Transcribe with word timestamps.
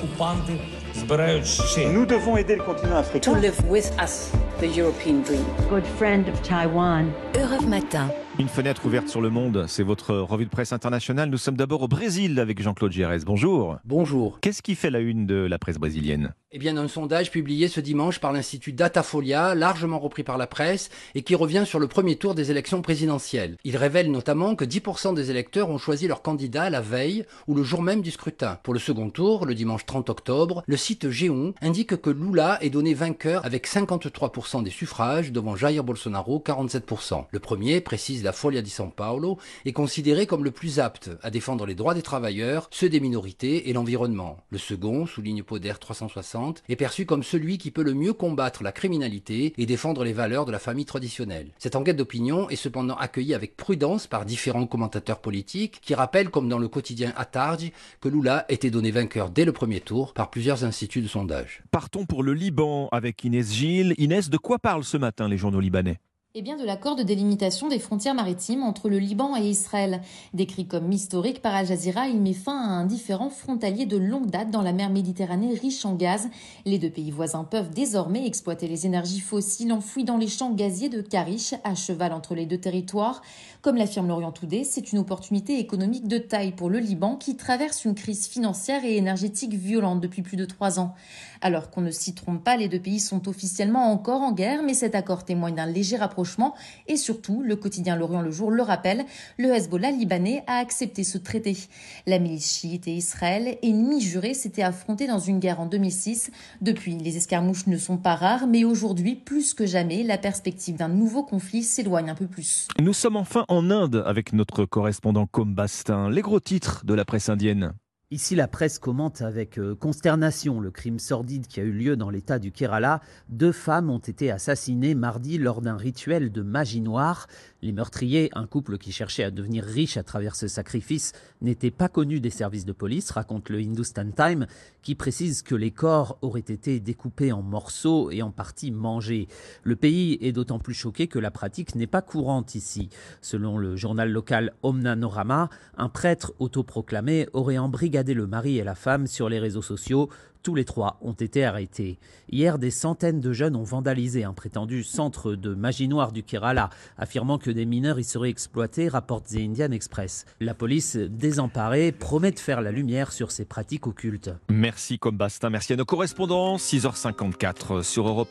окупанти 0.00 0.52
збирають 0.94 1.46
ще. 1.46 1.80
Nous 1.88 2.06
devons 2.06 2.36
aider 2.36 2.56
le 2.56 2.64
continent 2.64 2.96
africain. 3.04 3.20
to 3.20 3.40
live 3.46 3.58
with 3.70 3.88
us 4.04 4.14
the 4.60 4.68
European 4.80 5.22
dream. 5.22 5.44
good 5.70 5.86
friend 5.98 6.24
of 6.32 6.36
Taiwan. 6.42 7.12
Europe 7.34 7.66
Matin. 7.74 8.08
Une 8.39 8.47
fenêtre 8.47 8.85
ouverte 8.85 9.09
sur 9.09 9.19
le 9.19 9.29
monde, 9.29 9.65
c'est 9.67 9.83
votre 9.83 10.15
revue 10.15 10.45
de 10.45 10.49
presse 10.49 10.71
internationale. 10.71 11.29
Nous 11.29 11.37
sommes 11.37 11.57
d'abord 11.57 11.81
au 11.81 11.87
Brésil 11.89 12.39
avec 12.39 12.61
Jean-Claude 12.61 12.91
Gérès. 12.91 13.25
Bonjour. 13.25 13.77
Bonjour. 13.83 14.39
Qu'est-ce 14.39 14.61
qui 14.61 14.75
fait 14.75 14.89
la 14.89 14.99
une 14.99 15.27
de 15.27 15.35
la 15.35 15.59
presse 15.59 15.77
brésilienne? 15.77 16.33
Eh 16.53 16.59
bien, 16.59 16.75
un 16.77 16.87
sondage 16.87 17.31
publié 17.31 17.67
ce 17.67 17.79
dimanche 17.79 18.19
par 18.19 18.33
l'Institut 18.33 18.73
Datafolia, 18.73 19.53
largement 19.55 19.99
repris 19.99 20.23
par 20.23 20.37
la 20.37 20.47
presse, 20.47 20.89
et 21.13 21.21
qui 21.21 21.35
revient 21.35 21.63
sur 21.65 21.79
le 21.79 21.87
premier 21.87 22.15
tour 22.15 22.33
des 22.33 22.51
élections 22.51 22.81
présidentielles. 22.81 23.57
Il 23.63 23.77
révèle 23.77 24.11
notamment 24.11 24.55
que 24.55 24.65
10% 24.65 25.13
des 25.13 25.29
électeurs 25.29 25.69
ont 25.69 25.77
choisi 25.77 26.07
leur 26.07 26.21
candidat 26.21 26.69
la 26.69 26.81
veille 26.81 27.25
ou 27.47 27.55
le 27.55 27.63
jour 27.63 27.81
même 27.81 28.01
du 28.01 28.11
scrutin. 28.11 28.59
Pour 28.63 28.73
le 28.73 28.79
second 28.79 29.09
tour, 29.09 29.45
le 29.45 29.55
dimanche 29.55 29.85
30 29.85 30.09
octobre, 30.09 30.63
le 30.65 30.77
site 30.77 31.05
G1 31.05 31.53
indique 31.61 32.01
que 32.01 32.09
Lula 32.09 32.57
est 32.61 32.69
donné 32.69 32.93
vainqueur 32.93 33.45
avec 33.45 33.67
53% 33.67 34.63
des 34.63 34.71
suffrages 34.71 35.31
devant 35.31 35.55
Jair 35.55 35.83
Bolsonaro 35.83 36.43
47%. 36.45 37.25
Le 37.29 37.39
premier, 37.39 37.81
précise 37.81 38.20
la 38.23 38.31
Folia 38.33 38.61
di 38.61 38.69
São 38.69 38.91
Paulo, 38.91 39.37
est 39.65 39.73
considéré 39.73 40.25
comme 40.25 40.43
le 40.43 40.51
plus 40.51 40.79
apte 40.79 41.09
à 41.21 41.29
défendre 41.29 41.65
les 41.65 41.75
droits 41.75 41.93
des 41.93 42.01
travailleurs, 42.01 42.67
ceux 42.71 42.89
des 42.89 42.99
minorités 42.99 43.69
et 43.69 43.73
l'environnement. 43.73 44.37
Le 44.49 44.57
second, 44.57 45.05
souligne 45.05 45.43
Poder 45.43 45.73
360, 45.79 46.63
est 46.69 46.75
perçu 46.75 47.05
comme 47.05 47.23
celui 47.23 47.57
qui 47.57 47.71
peut 47.71 47.83
le 47.83 47.93
mieux 47.93 48.13
combattre 48.13 48.63
la 48.63 48.71
criminalité 48.71 49.53
et 49.57 49.65
défendre 49.65 50.03
les 50.03 50.13
valeurs 50.13 50.45
de 50.45 50.51
la 50.51 50.59
famille 50.59 50.85
traditionnelle. 50.85 51.51
Cette 51.57 51.75
enquête 51.75 51.97
d'opinion 51.97 52.49
est 52.49 52.55
cependant 52.55 52.95
accueillie 52.95 53.33
avec 53.33 53.57
prudence 53.57 54.07
par 54.07 54.25
différents 54.25 54.67
commentateurs 54.67 55.19
politiques 55.19 55.79
qui 55.81 55.93
rappellent, 55.93 56.29
comme 56.29 56.49
dans 56.49 56.59
le 56.59 56.67
quotidien 56.67 57.13
Atardi, 57.15 57.71
que 57.99 58.09
Lula 58.09 58.45
était 58.49 58.69
donné 58.69 58.91
vainqueur 58.91 59.29
dès 59.29 59.45
le 59.45 59.51
premier 59.51 59.79
tour 59.79 60.13
par 60.13 60.29
plusieurs 60.29 60.63
instituts 60.63 61.01
de 61.01 61.07
sondage. 61.07 61.63
Partons 61.71 62.05
pour 62.05 62.23
le 62.23 62.33
Liban 62.33 62.89
avec 62.91 63.23
Inès 63.23 63.53
Gilles. 63.53 63.93
Inès, 63.97 64.29
de 64.29 64.37
quoi 64.37 64.59
parlent 64.59 64.83
ce 64.83 64.97
matin 64.97 65.27
les 65.27 65.37
journaux 65.37 65.59
libanais? 65.59 65.99
Eh 66.33 66.41
bien, 66.41 66.55
de 66.55 66.63
l'accord 66.63 66.95
de 66.95 67.03
délimitation 67.03 67.67
des 67.67 67.77
frontières 67.77 68.13
maritimes 68.13 68.63
entre 68.63 68.87
le 68.87 68.99
Liban 68.99 69.35
et 69.35 69.49
Israël. 69.49 69.99
Décrit 70.33 70.65
comme 70.65 70.89
historique 70.89 71.41
par 71.41 71.53
Al 71.53 71.65
Jazeera, 71.65 72.07
il 72.07 72.21
met 72.21 72.31
fin 72.31 72.57
à 72.57 72.69
un 72.69 72.85
différent 72.85 73.29
frontalier 73.29 73.85
de 73.85 73.97
longue 73.97 74.29
date 74.29 74.49
dans 74.49 74.61
la 74.61 74.71
mer 74.71 74.89
Méditerranée 74.89 75.53
riche 75.53 75.83
en 75.83 75.93
gaz. 75.93 76.29
Les 76.65 76.79
deux 76.79 76.89
pays 76.89 77.11
voisins 77.11 77.43
peuvent 77.43 77.71
désormais 77.71 78.25
exploiter 78.25 78.69
les 78.69 78.85
énergies 78.85 79.19
fossiles 79.19 79.73
enfouies 79.73 80.05
dans 80.05 80.15
les 80.15 80.29
champs 80.29 80.53
gaziers 80.53 80.87
de 80.87 81.01
Karish, 81.01 81.53
à 81.65 81.75
cheval 81.75 82.13
entre 82.13 82.33
les 82.33 82.45
deux 82.45 82.59
territoires. 82.59 83.21
Comme 83.61 83.75
l'affirme 83.75 84.07
Lorient 84.07 84.31
Toudé, 84.31 84.63
c'est 84.63 84.93
une 84.93 84.99
opportunité 84.99 85.59
économique 85.59 86.07
de 86.07 86.17
taille 86.17 86.53
pour 86.53 86.69
le 86.69 86.79
Liban 86.79 87.17
qui 87.17 87.35
traverse 87.35 87.83
une 87.83 87.93
crise 87.93 88.27
financière 88.27 88.85
et 88.85 88.95
énergétique 88.95 89.53
violente 89.53 89.99
depuis 89.99 90.21
plus 90.21 90.37
de 90.37 90.45
trois 90.45 90.79
ans. 90.79 90.95
Alors 91.41 91.71
qu'on 91.71 91.81
ne 91.81 91.91
s'y 91.91 92.15
trompe 92.15 92.43
pas, 92.43 92.55
les 92.55 92.69
deux 92.69 92.79
pays 92.79 93.01
sont 93.01 93.27
officiellement 93.27 93.91
encore 93.91 94.21
en 94.21 94.31
guerre, 94.31 94.63
mais 94.63 94.75
cet 94.75 94.95
accord 94.95 95.25
témoigne 95.25 95.55
d'un 95.55 95.65
léger 95.65 95.97
rapprochement 95.97 96.20
et 96.87 96.97
surtout, 96.97 97.41
le 97.43 97.55
quotidien 97.55 97.95
Lorient 97.95 98.21
le 98.21 98.31
Jour 98.31 98.51
le 98.51 98.61
rappelle, 98.61 99.05
le 99.37 99.53
Hezbollah 99.53 99.91
libanais 99.91 100.43
a 100.47 100.57
accepté 100.57 101.03
ce 101.03 101.17
traité. 101.17 101.57
La 102.07 102.19
milice 102.19 102.59
chiite 102.59 102.87
et 102.87 102.93
Israël, 102.93 103.57
ennemis 103.63 104.01
jurés, 104.01 104.33
s'étaient 104.33 104.61
affrontés 104.61 105.07
dans 105.07 105.19
une 105.19 105.39
guerre 105.39 105.59
en 105.59 105.65
2006. 105.65 106.31
Depuis, 106.61 106.97
les 106.97 107.17
escarmouches 107.17 107.67
ne 107.67 107.77
sont 107.77 107.97
pas 107.97 108.15
rares, 108.15 108.47
mais 108.47 108.63
aujourd'hui, 108.63 109.15
plus 109.15 109.53
que 109.53 109.65
jamais, 109.65 110.03
la 110.03 110.17
perspective 110.17 110.75
d'un 110.75 110.89
nouveau 110.89 111.23
conflit 111.23 111.63
s'éloigne 111.63 112.09
un 112.09 112.15
peu 112.15 112.27
plus. 112.27 112.67
Nous 112.79 112.93
sommes 112.93 113.15
enfin 113.15 113.45
en 113.47 113.69
Inde 113.69 114.03
avec 114.05 114.33
notre 114.33 114.65
correspondant 114.65 115.27
Combastin. 115.27 116.09
Les 116.09 116.21
gros 116.21 116.39
titres 116.39 116.83
de 116.85 116.93
la 116.93 117.05
presse 117.05 117.29
indienne. 117.29 117.73
Ici, 118.13 118.35
la 118.35 118.49
presse 118.49 118.77
commente 118.77 119.21
avec 119.21 119.57
euh, 119.57 119.73
consternation 119.73 120.59
le 120.59 120.69
crime 120.69 120.99
sordide 120.99 121.47
qui 121.47 121.61
a 121.61 121.63
eu 121.63 121.71
lieu 121.71 121.95
dans 121.95 122.09
l'état 122.09 122.39
du 122.39 122.51
Kerala. 122.51 122.99
Deux 123.29 123.53
femmes 123.53 123.89
ont 123.89 123.99
été 123.99 124.29
assassinées 124.29 124.95
mardi 124.95 125.37
lors 125.37 125.61
d'un 125.61 125.77
rituel 125.77 126.29
de 126.29 126.41
magie 126.41 126.81
noire. 126.81 127.27
Les 127.61 127.71
meurtriers, 127.71 128.29
un 128.33 128.47
couple 128.47 128.77
qui 128.77 128.91
cherchait 128.91 129.23
à 129.23 129.31
devenir 129.31 129.63
riche 129.63 129.95
à 129.95 130.03
travers 130.03 130.35
ce 130.35 130.49
sacrifice, 130.49 131.13
n'étaient 131.39 131.71
pas 131.71 131.87
connus 131.87 132.19
des 132.19 132.31
services 132.31 132.65
de 132.65 132.73
police, 132.73 133.11
raconte 133.11 133.47
le 133.47 133.59
Hindustan 133.59 134.11
Time, 134.13 134.45
qui 134.81 134.95
précise 134.95 135.41
que 135.41 135.55
les 135.55 135.71
corps 135.71 136.17
auraient 136.21 136.39
été 136.41 136.81
découpés 136.81 137.31
en 137.31 137.41
morceaux 137.41 138.11
et 138.11 138.23
en 138.23 138.31
partie 138.31 138.71
mangés. 138.71 139.29
Le 139.63 139.77
pays 139.77 140.17
est 140.19 140.33
d'autant 140.33 140.59
plus 140.59 140.73
choqué 140.73 141.07
que 141.07 141.19
la 141.19 141.31
pratique 141.31 141.75
n'est 141.75 141.87
pas 141.87 142.01
courante 142.01 142.55
ici. 142.55 142.89
Selon 143.21 143.57
le 143.57 143.77
journal 143.77 144.11
local 144.11 144.51
Omna 144.63 144.97
Norama, 144.97 145.49
un 145.77 145.87
prêtre 145.87 146.33
autoproclamé 146.39 147.29
aurait 147.31 147.57
embrigadé 147.57 148.00
le 148.09 148.27
mari 148.27 148.57
et 148.57 148.63
la 148.63 148.75
femme 148.75 149.07
sur 149.07 149.29
les 149.29 149.39
réseaux 149.39 149.61
sociaux. 149.61 150.09
Tous 150.43 150.55
les 150.55 150.65
trois 150.65 150.97
ont 151.01 151.13
été 151.13 151.45
arrêtés. 151.45 151.99
Hier, 152.31 152.57
des 152.57 152.71
centaines 152.71 153.19
de 153.19 153.31
jeunes 153.31 153.55
ont 153.55 153.63
vandalisé 153.63 154.23
un 154.23 154.33
prétendu 154.33 154.83
centre 154.83 155.35
de 155.35 155.53
magie 155.53 155.87
noire 155.87 156.11
du 156.11 156.23
Kerala, 156.23 156.71
affirmant 156.97 157.37
que 157.37 157.51
des 157.51 157.65
mineurs 157.65 157.99
y 157.99 158.03
seraient 158.03 158.29
exploités, 158.29 158.87
rapporte 158.87 159.27
The 159.27 159.37
Indian 159.37 159.71
Express. 159.71 160.25
La 160.39 160.55
police, 160.55 160.95
désemparée, 160.95 161.91
promet 161.91 162.31
de 162.31 162.39
faire 162.39 162.61
la 162.61 162.71
lumière 162.71 163.11
sur 163.11 163.29
ces 163.29 163.45
pratiques 163.45 163.85
occultes. 163.85 164.31
Merci 164.49 164.97
Combastin, 164.97 165.51
merci 165.51 165.73
à 165.73 165.75
nos 165.75 165.85
correspondants. 165.85 166.55
6h54 166.55 167.83
sur 167.83 168.07
Europe 168.07 168.19